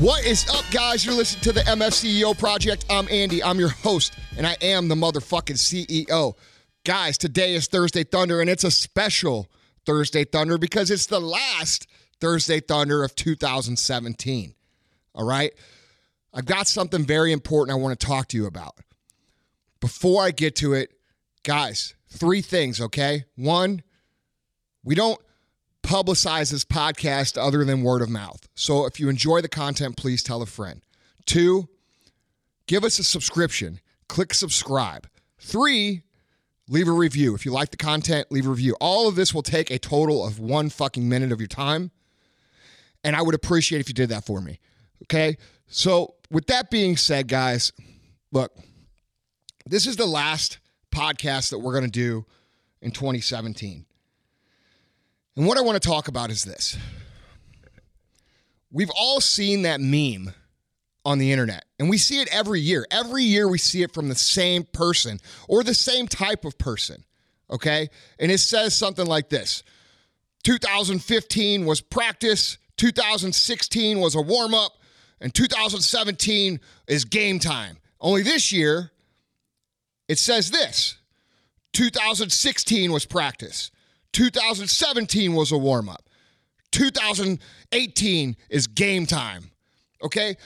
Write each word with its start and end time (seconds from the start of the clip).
What 0.00 0.24
is 0.24 0.48
up, 0.50 0.64
guys? 0.70 1.04
You're 1.04 1.16
listening 1.16 1.42
to 1.42 1.52
the 1.52 1.62
MFCEO 1.62 2.38
Project. 2.38 2.84
I'm 2.88 3.08
Andy. 3.10 3.42
I'm 3.42 3.58
your 3.58 3.70
host, 3.70 4.14
and 4.36 4.46
I 4.46 4.56
am 4.62 4.86
the 4.86 4.94
motherfucking 4.94 5.56
CEO. 5.56 6.34
Guys, 6.84 7.18
today 7.18 7.56
is 7.56 7.66
Thursday 7.66 8.04
Thunder, 8.04 8.40
and 8.40 8.48
it's 8.48 8.62
a 8.62 8.70
special 8.70 9.50
Thursday 9.84 10.22
Thunder 10.22 10.56
because 10.56 10.92
it's 10.92 11.06
the 11.06 11.18
last 11.18 11.88
Thursday 12.20 12.60
Thunder 12.60 13.02
of 13.02 13.16
2017. 13.16 14.54
All 15.16 15.26
right? 15.26 15.50
I've 16.32 16.46
got 16.46 16.68
something 16.68 17.04
very 17.04 17.32
important 17.32 17.76
I 17.76 17.80
want 17.80 17.98
to 17.98 18.06
talk 18.06 18.28
to 18.28 18.36
you 18.36 18.46
about. 18.46 18.76
Before 19.80 20.22
I 20.22 20.30
get 20.30 20.54
to 20.56 20.74
it, 20.74 20.92
guys, 21.42 21.94
three 22.08 22.40
things, 22.40 22.80
okay? 22.80 23.24
One, 23.34 23.82
we 24.84 24.94
don't 24.94 25.20
publicize 25.88 26.50
this 26.50 26.66
podcast 26.66 27.40
other 27.40 27.64
than 27.64 27.82
word 27.82 28.02
of 28.02 28.10
mouth. 28.10 28.46
So 28.54 28.84
if 28.84 29.00
you 29.00 29.08
enjoy 29.08 29.40
the 29.40 29.48
content, 29.48 29.96
please 29.96 30.22
tell 30.22 30.42
a 30.42 30.46
friend. 30.46 30.82
Two, 31.24 31.70
give 32.66 32.84
us 32.84 32.98
a 32.98 33.04
subscription. 33.04 33.80
Click 34.06 34.34
subscribe. 34.34 35.08
Three, 35.38 36.02
leave 36.68 36.88
a 36.88 36.92
review. 36.92 37.34
If 37.34 37.46
you 37.46 37.52
like 37.52 37.70
the 37.70 37.78
content, 37.78 38.30
leave 38.30 38.46
a 38.46 38.50
review. 38.50 38.76
All 38.82 39.08
of 39.08 39.16
this 39.16 39.32
will 39.32 39.42
take 39.42 39.70
a 39.70 39.78
total 39.78 40.26
of 40.26 40.38
one 40.38 40.68
fucking 40.68 41.08
minute 41.08 41.32
of 41.32 41.40
your 41.40 41.48
time. 41.48 41.90
And 43.02 43.16
I 43.16 43.22
would 43.22 43.34
appreciate 43.34 43.80
if 43.80 43.88
you 43.88 43.94
did 43.94 44.10
that 44.10 44.26
for 44.26 44.42
me. 44.42 44.60
Okay. 45.04 45.38
So, 45.68 46.16
with 46.30 46.48
that 46.48 46.70
being 46.70 46.98
said, 46.98 47.28
guys, 47.28 47.72
look, 48.30 48.52
this 49.64 49.86
is 49.86 49.96
the 49.96 50.06
last 50.06 50.58
podcast 50.94 51.48
that 51.50 51.60
we're 51.60 51.72
going 51.72 51.84
to 51.84 51.90
do 51.90 52.26
in 52.82 52.90
2017. 52.90 53.86
And 55.38 55.46
what 55.46 55.56
I 55.56 55.60
want 55.60 55.80
to 55.80 55.88
talk 55.88 56.08
about 56.08 56.32
is 56.32 56.42
this. 56.42 56.76
We've 58.72 58.90
all 58.90 59.20
seen 59.20 59.62
that 59.62 59.80
meme 59.80 60.34
on 61.04 61.18
the 61.18 61.30
internet, 61.30 61.64
and 61.78 61.88
we 61.88 61.96
see 61.96 62.20
it 62.20 62.28
every 62.32 62.60
year. 62.60 62.84
Every 62.90 63.22
year 63.22 63.48
we 63.48 63.56
see 63.56 63.82
it 63.82 63.94
from 63.94 64.08
the 64.08 64.16
same 64.16 64.64
person 64.64 65.20
or 65.46 65.62
the 65.62 65.74
same 65.74 66.08
type 66.08 66.44
of 66.44 66.58
person. 66.58 67.04
Okay. 67.48 67.88
And 68.18 68.32
it 68.32 68.38
says 68.38 68.74
something 68.74 69.06
like 69.06 69.28
this 69.28 69.62
2015 70.42 71.66
was 71.66 71.80
practice, 71.80 72.58
2016 72.76 74.00
was 74.00 74.16
a 74.16 74.20
warm 74.20 74.54
up, 74.54 74.72
and 75.20 75.32
2017 75.32 76.58
is 76.88 77.04
game 77.04 77.38
time. 77.38 77.76
Only 78.00 78.24
this 78.24 78.50
year, 78.50 78.90
it 80.08 80.18
says 80.18 80.50
this 80.50 80.96
2016 81.74 82.90
was 82.90 83.06
practice. 83.06 83.70
2017 84.12 85.34
was 85.34 85.52
a 85.52 85.58
warm 85.58 85.88
up. 85.88 86.08
2018 86.72 88.36
is 88.50 88.66
game 88.66 89.06
time. 89.06 89.50
Okay? 90.02 90.36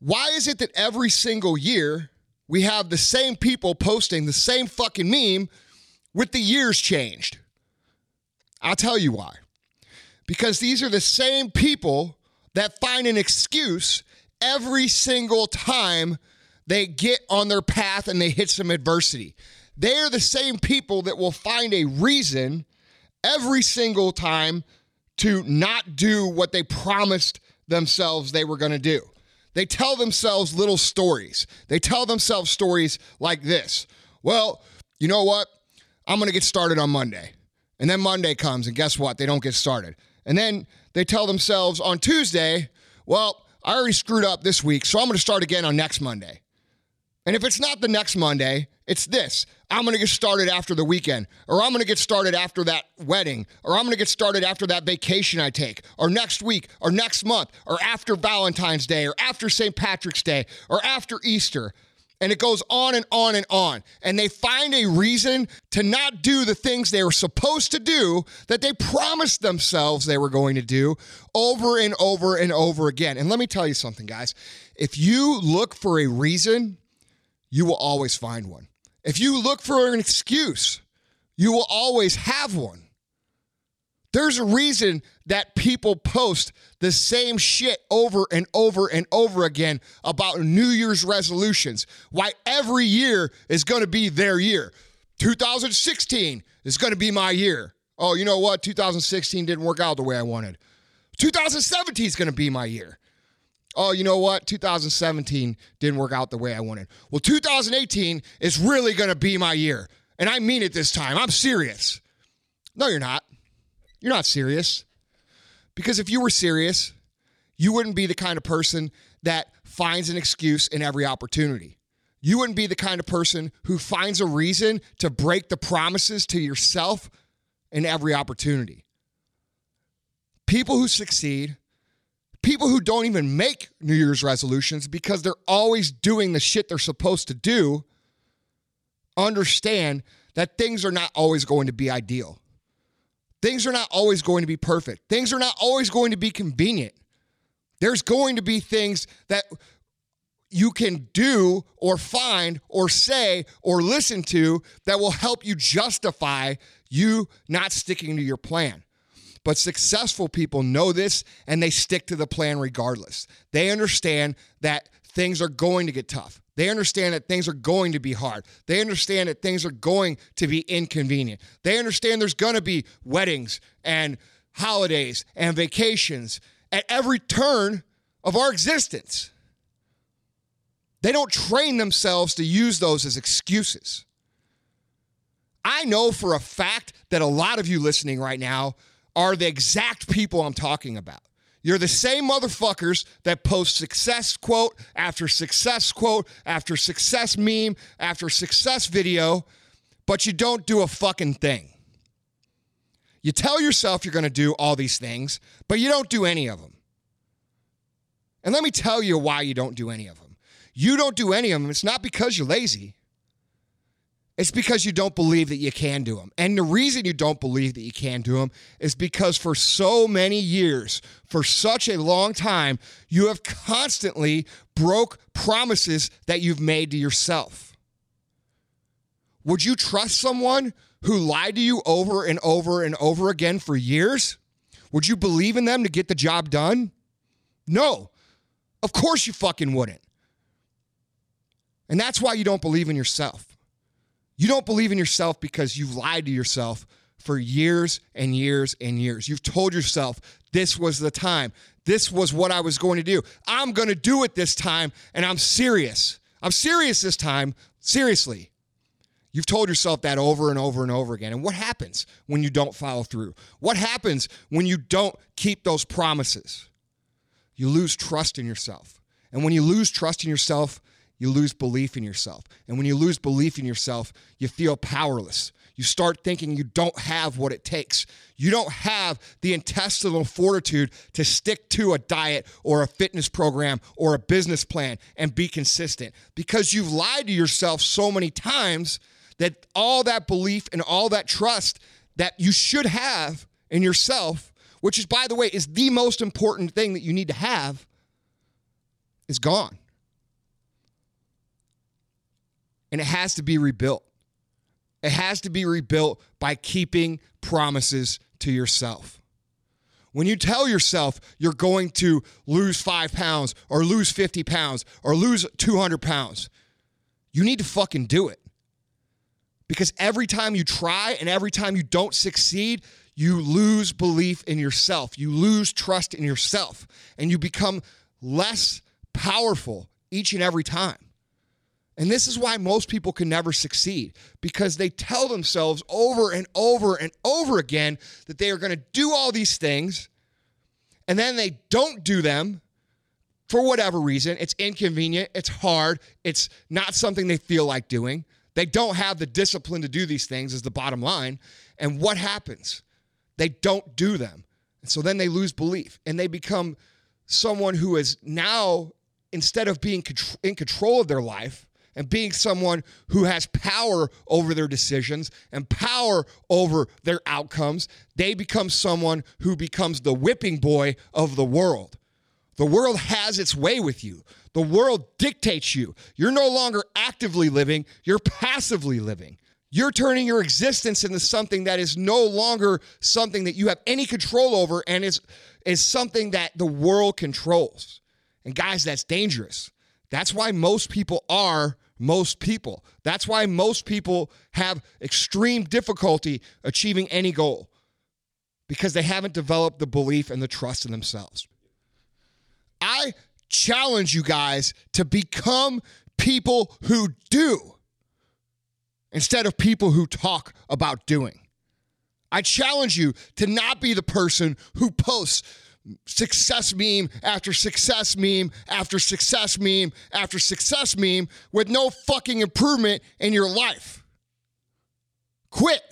Why 0.00 0.32
is 0.34 0.48
it 0.48 0.58
that 0.58 0.70
every 0.74 1.10
single 1.10 1.56
year 1.56 2.10
we 2.48 2.62
have 2.62 2.90
the 2.90 2.98
same 2.98 3.36
people 3.36 3.74
posting 3.74 4.26
the 4.26 4.32
same 4.32 4.66
fucking 4.66 5.08
meme 5.08 5.48
with 6.12 6.32
the 6.32 6.40
years 6.40 6.80
changed? 6.80 7.38
I'll 8.60 8.76
tell 8.76 8.98
you 8.98 9.12
why. 9.12 9.34
Because 10.26 10.60
these 10.60 10.82
are 10.82 10.88
the 10.88 11.00
same 11.00 11.50
people 11.50 12.16
that 12.54 12.80
find 12.80 13.06
an 13.06 13.16
excuse 13.16 14.02
every 14.40 14.88
single 14.88 15.46
time 15.46 16.18
they 16.66 16.86
get 16.86 17.20
on 17.28 17.48
their 17.48 17.62
path 17.62 18.08
and 18.08 18.20
they 18.20 18.30
hit 18.30 18.50
some 18.50 18.70
adversity. 18.70 19.34
They 19.76 19.94
are 19.96 20.10
the 20.10 20.20
same 20.20 20.58
people 20.58 21.02
that 21.02 21.18
will 21.18 21.32
find 21.32 21.72
a 21.72 21.84
reason 21.84 22.66
every 23.24 23.62
single 23.62 24.12
time 24.12 24.64
to 25.18 25.42
not 25.44 25.96
do 25.96 26.26
what 26.26 26.52
they 26.52 26.62
promised 26.62 27.40
themselves 27.68 28.32
they 28.32 28.44
were 28.44 28.56
going 28.56 28.72
to 28.72 28.78
do. 28.78 29.00
They 29.54 29.66
tell 29.66 29.96
themselves 29.96 30.54
little 30.54 30.78
stories. 30.78 31.46
They 31.68 31.78
tell 31.78 32.06
themselves 32.06 32.50
stories 32.50 32.98
like 33.20 33.42
this 33.42 33.86
Well, 34.22 34.62
you 34.98 35.08
know 35.08 35.24
what? 35.24 35.48
I'm 36.06 36.18
going 36.18 36.28
to 36.28 36.34
get 36.34 36.42
started 36.42 36.78
on 36.78 36.90
Monday. 36.90 37.32
And 37.78 37.88
then 37.90 38.00
Monday 38.00 38.34
comes, 38.34 38.66
and 38.66 38.76
guess 38.76 38.98
what? 38.98 39.18
They 39.18 39.26
don't 39.26 39.42
get 39.42 39.54
started. 39.54 39.96
And 40.24 40.38
then 40.38 40.66
they 40.92 41.04
tell 41.04 41.26
themselves 41.26 41.80
on 41.80 41.98
Tuesday, 41.98 42.68
Well, 43.06 43.44
I 43.64 43.74
already 43.74 43.92
screwed 43.92 44.24
up 44.24 44.42
this 44.42 44.64
week, 44.64 44.84
so 44.84 44.98
I'm 44.98 45.06
going 45.06 45.16
to 45.16 45.20
start 45.20 45.42
again 45.42 45.64
on 45.64 45.76
next 45.76 46.00
Monday. 46.00 46.40
And 47.24 47.36
if 47.36 47.44
it's 47.44 47.60
not 47.60 47.80
the 47.80 47.88
next 47.88 48.16
Monday, 48.16 48.68
it's 48.86 49.06
this. 49.06 49.46
I'm 49.70 49.84
going 49.84 49.94
to 49.94 50.00
get 50.00 50.08
started 50.08 50.48
after 50.48 50.74
the 50.74 50.84
weekend, 50.84 51.28
or 51.46 51.62
I'm 51.62 51.70
going 51.70 51.80
to 51.80 51.86
get 51.86 51.98
started 51.98 52.34
after 52.34 52.64
that 52.64 52.84
wedding, 53.04 53.46
or 53.62 53.74
I'm 53.74 53.82
going 53.82 53.92
to 53.92 53.98
get 53.98 54.08
started 54.08 54.42
after 54.42 54.66
that 54.66 54.84
vacation 54.84 55.38
I 55.40 55.50
take, 55.50 55.82
or 55.98 56.10
next 56.10 56.42
week, 56.42 56.68
or 56.80 56.90
next 56.90 57.24
month, 57.24 57.50
or 57.66 57.78
after 57.80 58.16
Valentine's 58.16 58.86
Day, 58.86 59.06
or 59.06 59.14
after 59.18 59.48
St. 59.48 59.74
Patrick's 59.74 60.22
Day, 60.22 60.46
or 60.68 60.84
after 60.84 61.20
Easter. 61.22 61.72
And 62.20 62.30
it 62.30 62.38
goes 62.38 62.62
on 62.68 62.94
and 62.94 63.04
on 63.10 63.34
and 63.34 63.46
on. 63.50 63.82
And 64.02 64.16
they 64.18 64.28
find 64.28 64.74
a 64.74 64.86
reason 64.86 65.48
to 65.70 65.82
not 65.82 66.22
do 66.22 66.44
the 66.44 66.54
things 66.54 66.90
they 66.90 67.02
were 67.02 67.10
supposed 67.10 67.72
to 67.72 67.80
do 67.80 68.24
that 68.46 68.60
they 68.60 68.72
promised 68.72 69.42
themselves 69.42 70.06
they 70.06 70.18
were 70.18 70.28
going 70.28 70.54
to 70.54 70.62
do 70.62 70.96
over 71.34 71.78
and 71.78 71.94
over 71.98 72.36
and 72.36 72.52
over 72.52 72.86
again. 72.88 73.16
And 73.16 73.28
let 73.28 73.40
me 73.40 73.48
tell 73.48 73.66
you 73.66 73.74
something, 73.74 74.06
guys. 74.06 74.34
If 74.76 74.96
you 74.98 75.40
look 75.40 75.74
for 75.74 75.98
a 75.98 76.06
reason, 76.06 76.78
you 77.52 77.66
will 77.66 77.76
always 77.76 78.16
find 78.16 78.46
one. 78.46 78.66
If 79.04 79.20
you 79.20 79.40
look 79.40 79.60
for 79.60 79.92
an 79.92 80.00
excuse, 80.00 80.80
you 81.36 81.52
will 81.52 81.66
always 81.68 82.16
have 82.16 82.56
one. 82.56 82.88
There's 84.14 84.38
a 84.38 84.44
reason 84.44 85.02
that 85.26 85.54
people 85.54 85.94
post 85.96 86.52
the 86.80 86.90
same 86.90 87.36
shit 87.38 87.78
over 87.90 88.26
and 88.32 88.46
over 88.54 88.86
and 88.86 89.06
over 89.12 89.44
again 89.44 89.80
about 90.02 90.40
New 90.40 90.66
Year's 90.66 91.04
resolutions. 91.04 91.86
Why 92.10 92.32
every 92.46 92.86
year 92.86 93.30
is 93.48 93.64
going 93.64 93.82
to 93.82 93.86
be 93.86 94.08
their 94.08 94.40
year. 94.40 94.72
2016 95.18 96.42
is 96.64 96.78
going 96.78 96.92
to 96.92 96.98
be 96.98 97.10
my 97.10 97.30
year. 97.30 97.74
Oh, 97.98 98.14
you 98.14 98.24
know 98.24 98.38
what? 98.38 98.62
2016 98.62 99.44
didn't 99.46 99.64
work 99.64 99.78
out 99.78 99.98
the 99.98 100.02
way 100.02 100.16
I 100.16 100.22
wanted. 100.22 100.56
2017 101.18 102.06
is 102.06 102.16
going 102.16 102.30
to 102.30 102.34
be 102.34 102.48
my 102.48 102.64
year 102.64 102.98
oh, 103.74 103.92
you 103.92 104.04
know 104.04 104.18
what? 104.18 104.46
2017 104.46 105.56
didn't 105.80 105.98
work 105.98 106.12
out 106.12 106.30
the 106.30 106.38
way 106.38 106.54
I 106.54 106.60
wanted. 106.60 106.88
Well, 107.10 107.20
2018 107.20 108.22
is 108.40 108.58
really 108.58 108.94
going 108.94 109.10
to 109.10 109.16
be 109.16 109.38
my 109.38 109.52
year. 109.52 109.88
And 110.18 110.28
I 110.28 110.38
mean 110.38 110.62
it 110.62 110.72
this 110.72 110.92
time. 110.92 111.16
I'm 111.18 111.30
serious. 111.30 112.00
No, 112.76 112.88
you're 112.88 113.00
not. 113.00 113.24
You're 114.00 114.12
not 114.12 114.26
serious. 114.26 114.84
Because 115.74 115.98
if 115.98 116.10
you 116.10 116.20
were 116.20 116.30
serious, 116.30 116.92
you 117.56 117.72
wouldn't 117.72 117.96
be 117.96 118.06
the 118.06 118.14
kind 118.14 118.36
of 118.36 118.42
person 118.42 118.90
that 119.22 119.48
finds 119.64 120.10
an 120.10 120.16
excuse 120.16 120.68
in 120.68 120.82
every 120.82 121.06
opportunity. 121.06 121.78
You 122.20 122.38
wouldn't 122.38 122.56
be 122.56 122.66
the 122.66 122.76
kind 122.76 123.00
of 123.00 123.06
person 123.06 123.52
who 123.64 123.78
finds 123.78 124.20
a 124.20 124.26
reason 124.26 124.80
to 124.98 125.10
break 125.10 125.48
the 125.48 125.56
promises 125.56 126.26
to 126.28 126.40
yourself 126.40 127.10
in 127.72 127.84
every 127.84 128.14
opportunity. 128.14 128.84
People 130.46 130.76
who 130.76 130.88
succeed 130.88 131.56
people 132.42 132.68
who 132.68 132.80
don't 132.80 133.06
even 133.06 133.36
make 133.36 133.68
New 133.80 133.94
Year's 133.94 134.22
resolutions 134.22 134.88
because 134.88 135.22
they're 135.22 135.34
always 135.46 135.92
doing 135.92 136.32
the 136.32 136.40
shit 136.40 136.68
they're 136.68 136.78
supposed 136.78 137.28
to 137.28 137.34
do 137.34 137.84
understand 139.16 140.02
that 140.34 140.58
things 140.58 140.84
are 140.84 140.90
not 140.90 141.10
always 141.14 141.44
going 141.44 141.66
to 141.66 141.72
be 141.72 141.90
ideal. 141.90 142.38
Things 143.40 143.66
are 143.66 143.72
not 143.72 143.88
always 143.90 144.22
going 144.22 144.42
to 144.42 144.46
be 144.46 144.56
perfect. 144.56 145.08
Things 145.08 145.32
are 145.32 145.38
not 145.38 145.56
always 145.60 145.90
going 145.90 146.12
to 146.12 146.16
be 146.16 146.30
convenient. 146.30 146.94
There's 147.80 148.02
going 148.02 148.36
to 148.36 148.42
be 148.42 148.60
things 148.60 149.06
that 149.28 149.44
you 150.48 150.70
can 150.70 151.08
do 151.12 151.64
or 151.76 151.96
find 151.96 152.60
or 152.68 152.88
say 152.88 153.44
or 153.62 153.82
listen 153.82 154.22
to 154.22 154.62
that 154.84 155.00
will 155.00 155.10
help 155.10 155.44
you 155.44 155.54
justify 155.56 156.54
you 156.88 157.28
not 157.48 157.72
sticking 157.72 158.16
to 158.16 158.22
your 158.22 158.36
plan. 158.36 158.84
But 159.44 159.58
successful 159.58 160.28
people 160.28 160.62
know 160.62 160.92
this 160.92 161.24
and 161.46 161.62
they 161.62 161.70
stick 161.70 162.06
to 162.06 162.16
the 162.16 162.26
plan 162.26 162.58
regardless. 162.58 163.26
They 163.52 163.70
understand 163.70 164.36
that 164.60 164.88
things 165.04 165.42
are 165.42 165.48
going 165.48 165.86
to 165.86 165.92
get 165.92 166.08
tough. 166.08 166.40
They 166.54 166.68
understand 166.68 167.14
that 167.14 167.28
things 167.28 167.48
are 167.48 167.54
going 167.54 167.92
to 167.92 168.00
be 168.00 168.12
hard. 168.12 168.44
They 168.66 168.80
understand 168.80 169.28
that 169.28 169.42
things 169.42 169.64
are 169.64 169.70
going 169.70 170.18
to 170.36 170.46
be 170.46 170.60
inconvenient. 170.60 171.40
They 171.62 171.78
understand 171.78 172.20
there's 172.20 172.34
going 172.34 172.54
to 172.54 172.62
be 172.62 172.84
weddings 173.04 173.60
and 173.82 174.18
holidays 174.52 175.24
and 175.34 175.56
vacations 175.56 176.40
at 176.70 176.84
every 176.88 177.18
turn 177.18 177.82
of 178.22 178.36
our 178.36 178.52
existence. 178.52 179.30
They 181.00 181.10
don't 181.10 181.32
train 181.32 181.78
themselves 181.78 182.34
to 182.34 182.44
use 182.44 182.78
those 182.78 183.04
as 183.04 183.16
excuses. 183.16 184.04
I 185.64 185.84
know 185.84 186.12
for 186.12 186.34
a 186.34 186.40
fact 186.40 186.92
that 187.10 187.22
a 187.22 187.26
lot 187.26 187.58
of 187.58 187.66
you 187.66 187.80
listening 187.80 188.20
right 188.20 188.38
now 188.38 188.76
are 189.14 189.36
the 189.36 189.46
exact 189.46 190.08
people 190.08 190.42
I'm 190.42 190.54
talking 190.54 190.96
about. 190.96 191.20
You're 191.62 191.78
the 191.78 191.88
same 191.88 192.28
motherfuckers 192.28 193.04
that 193.22 193.44
post 193.44 193.76
success 193.76 194.36
quote 194.36 194.74
after 194.96 195.28
success 195.28 195.92
quote 195.92 196.26
after 196.44 196.76
success 196.76 197.36
meme 197.36 197.76
after 198.00 198.28
success 198.28 198.86
video, 198.86 199.46
but 200.06 200.26
you 200.26 200.32
don't 200.32 200.66
do 200.66 200.82
a 200.82 200.88
fucking 200.88 201.34
thing. 201.34 201.68
You 203.22 203.30
tell 203.30 203.60
yourself 203.60 204.04
you're 204.04 204.12
going 204.12 204.24
to 204.24 204.30
do 204.30 204.52
all 204.54 204.74
these 204.74 204.98
things, 204.98 205.38
but 205.68 205.78
you 205.78 205.88
don't 205.88 206.08
do 206.08 206.24
any 206.24 206.48
of 206.48 206.60
them. 206.60 206.74
And 208.42 208.52
let 208.52 208.64
me 208.64 208.72
tell 208.72 209.00
you 209.00 209.16
why 209.16 209.42
you 209.42 209.54
don't 209.54 209.76
do 209.76 209.90
any 209.90 210.08
of 210.08 210.18
them. 210.20 210.36
You 210.74 210.96
don't 210.96 211.14
do 211.14 211.32
any 211.32 211.52
of 211.52 211.62
them. 211.62 211.70
It's 211.70 211.84
not 211.84 212.02
because 212.02 212.36
you're 212.36 212.46
lazy. 212.46 212.94
It's 214.38 214.50
because 214.50 214.86
you 214.86 214.92
don't 214.92 215.14
believe 215.14 215.50
that 215.50 215.56
you 215.56 215.70
can 215.70 216.04
do 216.04 216.16
them. 216.16 216.30
And 216.38 216.56
the 216.56 216.62
reason 216.62 217.04
you 217.04 217.12
don't 217.12 217.38
believe 217.38 217.74
that 217.74 217.82
you 217.82 217.92
can 217.92 218.22
do 218.22 218.38
them 218.38 218.50
is 218.80 218.94
because 218.94 219.36
for 219.36 219.54
so 219.54 220.08
many 220.08 220.40
years, 220.40 221.02
for 221.26 221.42
such 221.42 221.88
a 221.88 222.00
long 222.00 222.32
time, 222.32 222.78
you 223.08 223.28
have 223.28 223.42
constantly 223.42 224.46
broke 224.74 225.18
promises 225.34 226.10
that 226.26 226.40
you've 226.40 226.60
made 226.60 226.90
to 226.92 226.96
yourself. 226.96 227.76
Would 229.44 229.64
you 229.64 229.76
trust 229.76 230.18
someone 230.18 230.72
who 231.02 231.18
lied 231.18 231.56
to 231.56 231.60
you 231.60 231.82
over 231.84 232.24
and 232.24 232.38
over 232.42 232.82
and 232.82 232.94
over 233.00 233.28
again 233.28 233.58
for 233.58 233.76
years? 233.76 234.38
Would 234.92 235.08
you 235.08 235.16
believe 235.16 235.56
in 235.58 235.66
them 235.66 235.82
to 235.82 235.90
get 235.90 236.08
the 236.08 236.14
job 236.14 236.48
done? 236.48 236.92
No. 237.66 238.10
Of 238.82 238.92
course 238.92 239.26
you 239.26 239.32
fucking 239.32 239.74
wouldn't. 239.74 240.00
And 241.88 242.00
that's 242.00 242.22
why 242.22 242.32
you 242.32 242.44
don't 242.44 242.62
believe 242.62 242.88
in 242.88 242.96
yourself. 242.96 243.51
You 244.36 244.48
don't 244.48 244.66
believe 244.66 244.92
in 244.92 244.98
yourself 244.98 245.40
because 245.40 245.76
you've 245.76 245.94
lied 245.94 246.26
to 246.26 246.32
yourself 246.32 246.86
for 247.18 247.38
years 247.38 248.00
and 248.14 248.34
years 248.36 248.74
and 248.80 248.98
years. 248.98 249.28
You've 249.28 249.42
told 249.42 249.74
yourself 249.74 250.20
this 250.52 250.78
was 250.78 250.98
the 250.98 251.10
time. 251.10 251.52
This 251.84 252.10
was 252.10 252.32
what 252.32 252.50
I 252.50 252.60
was 252.60 252.78
going 252.78 252.98
to 252.98 253.02
do. 253.02 253.22
I'm 253.46 253.72
going 253.72 253.88
to 253.88 253.94
do 253.94 254.24
it 254.24 254.34
this 254.34 254.54
time, 254.54 254.92
and 255.14 255.24
I'm 255.24 255.38
serious. 255.38 256.20
I'm 256.42 256.52
serious 256.52 257.00
this 257.00 257.16
time. 257.16 257.54
Seriously. 257.80 258.50
You've 259.32 259.46
told 259.46 259.68
yourself 259.68 260.02
that 260.02 260.18
over 260.18 260.50
and 260.50 260.58
over 260.58 260.82
and 260.82 260.92
over 260.92 261.14
again. 261.14 261.32
And 261.32 261.42
what 261.42 261.54
happens 261.54 262.06
when 262.26 262.42
you 262.42 262.50
don't 262.50 262.74
follow 262.74 263.02
through? 263.02 263.34
What 263.60 263.78
happens 263.78 264.28
when 264.50 264.66
you 264.66 264.76
don't 264.76 265.16
keep 265.36 265.64
those 265.64 265.84
promises? 265.84 266.68
You 267.56 267.68
lose 267.68 267.96
trust 267.96 268.38
in 268.38 268.46
yourself. 268.46 269.00
And 269.32 269.42
when 269.42 269.54
you 269.54 269.62
lose 269.62 269.90
trust 269.90 270.22
in 270.22 270.30
yourself, 270.30 270.82
you 271.22 271.30
lose 271.30 271.52
belief 271.52 271.96
in 271.96 272.02
yourself. 272.02 272.42
And 272.66 272.76
when 272.76 272.84
you 272.84 272.96
lose 272.96 273.16
belief 273.16 273.56
in 273.56 273.64
yourself, 273.64 274.12
you 274.38 274.48
feel 274.48 274.76
powerless. 274.76 275.52
You 275.76 275.84
start 275.84 276.24
thinking 276.24 276.56
you 276.56 276.64
don't 276.64 276.98
have 276.98 277.38
what 277.38 277.52
it 277.52 277.64
takes. 277.64 278.06
You 278.36 278.50
don't 278.50 278.72
have 278.72 279.20
the 279.40 279.54
intestinal 279.54 280.24
fortitude 280.24 280.90
to 281.12 281.24
stick 281.24 281.68
to 281.70 281.92
a 281.92 281.98
diet 281.98 282.44
or 282.64 282.82
a 282.82 282.88
fitness 282.88 283.28
program 283.28 283.80
or 283.96 284.14
a 284.14 284.18
business 284.18 284.64
plan 284.64 284.98
and 285.16 285.32
be 285.32 285.46
consistent 285.46 286.12
because 286.34 286.74
you've 286.74 286.90
lied 286.90 287.28
to 287.28 287.32
yourself 287.32 287.82
so 287.82 288.10
many 288.10 288.28
times 288.28 288.98
that 289.38 289.64
all 289.76 290.02
that 290.02 290.26
belief 290.26 290.68
and 290.72 290.82
all 290.82 291.08
that 291.10 291.28
trust 291.28 291.78
that 292.16 292.34
you 292.36 292.50
should 292.50 292.86
have 292.86 293.46
in 293.70 293.80
yourself, 293.80 294.52
which 294.80 294.98
is, 294.98 295.06
by 295.06 295.26
the 295.28 295.36
way, 295.36 295.46
is 295.46 295.68
the 295.68 295.88
most 295.88 296.20
important 296.20 296.72
thing 296.72 296.94
that 296.94 297.02
you 297.02 297.12
need 297.12 297.28
to 297.28 297.34
have, 297.34 297.86
is 299.28 299.38
gone 299.38 299.78
and 302.92 303.00
it 303.00 303.06
has 303.06 303.34
to 303.34 303.42
be 303.42 303.58
rebuilt. 303.58 304.04
It 305.02 305.10
has 305.10 305.40
to 305.40 305.50
be 305.50 305.64
rebuilt 305.64 306.20
by 306.38 306.54
keeping 306.54 307.18
promises 307.40 308.20
to 308.40 308.52
yourself. 308.52 309.20
When 310.12 310.26
you 310.26 310.36
tell 310.36 310.68
yourself 310.68 311.18
you're 311.38 311.54
going 311.54 311.90
to 311.90 312.22
lose 312.46 312.80
five 312.80 313.12
pounds 313.12 313.54
or 313.70 313.82
lose 313.82 314.12
50 314.12 314.44
pounds 314.44 314.84
or 315.02 315.16
lose 315.16 315.46
200 315.56 315.98
pounds, 315.98 316.50
you 317.32 317.42
need 317.42 317.58
to 317.58 317.64
fucking 317.64 318.06
do 318.06 318.28
it. 318.28 318.38
Because 319.66 319.92
every 319.98 320.26
time 320.26 320.54
you 320.54 320.64
try 320.64 321.16
and 321.18 321.30
every 321.30 321.50
time 321.50 321.76
you 321.76 321.82
don't 321.82 322.14
succeed, 322.14 322.84
you 323.14 323.40
lose 323.40 323.92
belief 323.92 324.44
in 324.44 324.58
yourself. 324.58 325.18
You 325.18 325.30
lose 325.30 325.72
trust 325.72 326.12
in 326.12 326.24
yourself 326.24 326.86
and 327.16 327.30
you 327.30 327.38
become 327.38 327.82
less 328.20 328.82
powerful 329.14 329.88
each 330.10 330.34
and 330.34 330.42
every 330.42 330.62
time. 330.62 330.98
And 331.98 332.10
this 332.10 332.26
is 332.26 332.38
why 332.38 332.56
most 332.56 332.88
people 332.88 333.12
can 333.12 333.28
never 333.28 333.52
succeed 333.52 334.14
because 334.40 334.76
they 334.76 334.88
tell 334.88 335.28
themselves 335.28 335.82
over 335.88 336.32
and 336.32 336.46
over 336.54 336.96
and 336.96 337.12
over 337.24 337.58
again 337.58 337.98
that 338.26 338.38
they 338.38 338.50
are 338.50 338.56
going 338.56 338.72
to 338.72 338.82
do 338.92 339.12
all 339.12 339.30
these 339.30 339.58
things 339.58 340.08
and 341.06 341.18
then 341.18 341.36
they 341.36 341.58
don't 341.68 342.02
do 342.02 342.22
them 342.22 342.62
for 343.48 343.66
whatever 343.66 344.00
reason. 344.00 344.36
It's 344.40 344.54
inconvenient, 344.58 345.28
it's 345.34 345.48
hard, 345.48 346.00
it's 346.24 346.48
not 346.70 346.94
something 346.94 347.26
they 347.26 347.36
feel 347.36 347.66
like 347.66 347.88
doing. 347.88 348.24
They 348.54 348.66
don't 348.66 348.96
have 348.96 349.18
the 349.18 349.26
discipline 349.26 349.82
to 349.82 349.88
do 349.88 350.06
these 350.06 350.26
things, 350.26 350.54
is 350.54 350.62
the 350.62 350.70
bottom 350.70 351.02
line. 351.02 351.38
And 351.78 352.00
what 352.00 352.16
happens? 352.16 352.82
They 353.36 353.50
don't 353.50 353.96
do 353.96 354.16
them. 354.16 354.44
And 354.80 354.90
so 354.90 355.02
then 355.02 355.16
they 355.16 355.28
lose 355.28 355.52
belief 355.52 355.98
and 356.06 356.18
they 356.18 356.26
become 356.26 356.76
someone 357.26 357.74
who 357.74 357.96
is 357.96 358.16
now, 358.22 358.92
instead 359.32 359.68
of 359.68 359.80
being 359.80 360.02
in 360.42 360.54
control 360.54 361.00
of 361.00 361.08
their 361.08 361.22
life, 361.22 361.66
and 361.94 362.08
being 362.08 362.32
someone 362.32 362.82
who 363.08 363.24
has 363.24 363.46
power 363.46 364.10
over 364.26 364.54
their 364.54 364.68
decisions 364.68 365.30
and 365.50 365.68
power 365.68 366.24
over 366.48 366.88
their 367.02 367.20
outcomes, 367.26 367.88
they 368.16 368.34
become 368.34 368.70
someone 368.70 369.24
who 369.40 369.56
becomes 369.56 370.00
the 370.00 370.14
whipping 370.14 370.58
boy 370.58 370.96
of 371.12 371.36
the 371.36 371.44
world. 371.44 371.98
The 372.56 372.66
world 372.66 372.98
has 372.98 373.38
its 373.38 373.54
way 373.54 373.80
with 373.80 374.04
you. 374.04 374.22
The 374.52 374.62
world 374.62 375.04
dictates 375.18 375.74
you. 375.74 375.94
You're 376.16 376.30
no 376.30 376.48
longer 376.48 376.84
actively 376.94 377.48
living, 377.48 377.86
you're 378.04 378.18
passively 378.18 379.00
living. 379.00 379.38
You're 379.74 379.90
turning 379.90 380.26
your 380.26 380.42
existence 380.42 381.02
into 381.02 381.18
something 381.18 381.64
that 381.64 381.78
is 381.78 381.96
no 381.96 382.22
longer 382.24 382.82
something 383.00 383.44
that 383.44 383.54
you 383.54 383.68
have 383.68 383.80
any 383.86 384.04
control 384.04 384.54
over 384.54 384.84
and 384.86 385.02
is, 385.02 385.22
is 385.64 385.82
something 385.82 386.32
that 386.32 386.52
the 386.56 386.66
world 386.66 387.16
controls. 387.16 388.02
And 388.44 388.54
guys, 388.54 388.84
that's 388.84 389.02
dangerous. 389.02 389.70
That's 390.10 390.34
why 390.34 390.52
most 390.52 390.90
people 390.90 391.24
are 391.30 391.78
most 392.02 392.40
people. 392.40 392.84
That's 393.04 393.28
why 393.28 393.46
most 393.46 393.86
people 393.86 394.32
have 394.54 394.82
extreme 395.00 395.62
difficulty 395.64 396.42
achieving 396.64 397.08
any 397.08 397.30
goal 397.30 397.70
because 398.68 398.92
they 398.92 399.02
haven't 399.02 399.34
developed 399.34 399.78
the 399.78 399.86
belief 399.86 400.30
and 400.30 400.42
the 400.42 400.48
trust 400.48 400.84
in 400.84 400.90
themselves. 400.90 401.46
I 402.80 403.14
challenge 403.48 404.14
you 404.14 404.22
guys 404.24 404.74
to 404.94 405.04
become 405.04 405.80
people 406.18 406.74
who 406.84 407.08
do 407.30 407.76
instead 409.12 409.46
of 409.46 409.56
people 409.56 409.92
who 409.92 410.06
talk 410.06 410.54
about 410.68 411.06
doing. 411.06 411.38
I 412.32 412.42
challenge 412.42 412.98
you 412.98 413.12
to 413.36 413.46
not 413.46 413.80
be 413.80 413.94
the 413.94 414.02
person 414.02 414.56
who 414.76 414.90
posts 414.90 415.42
success 416.06 416.74
meme 416.74 417.08
after 417.22 417.52
success 417.52 418.16
meme 418.16 418.50
after 418.68 418.98
success 418.98 419.58
meme 419.58 419.92
after 420.12 420.38
success 420.38 420.96
meme 420.96 421.28
with 421.50 421.68
no 421.68 421.90
fucking 421.90 422.40
improvement 422.40 423.02
in 423.18 423.32
your 423.32 423.48
life. 423.48 424.04
Quit. 425.50 425.82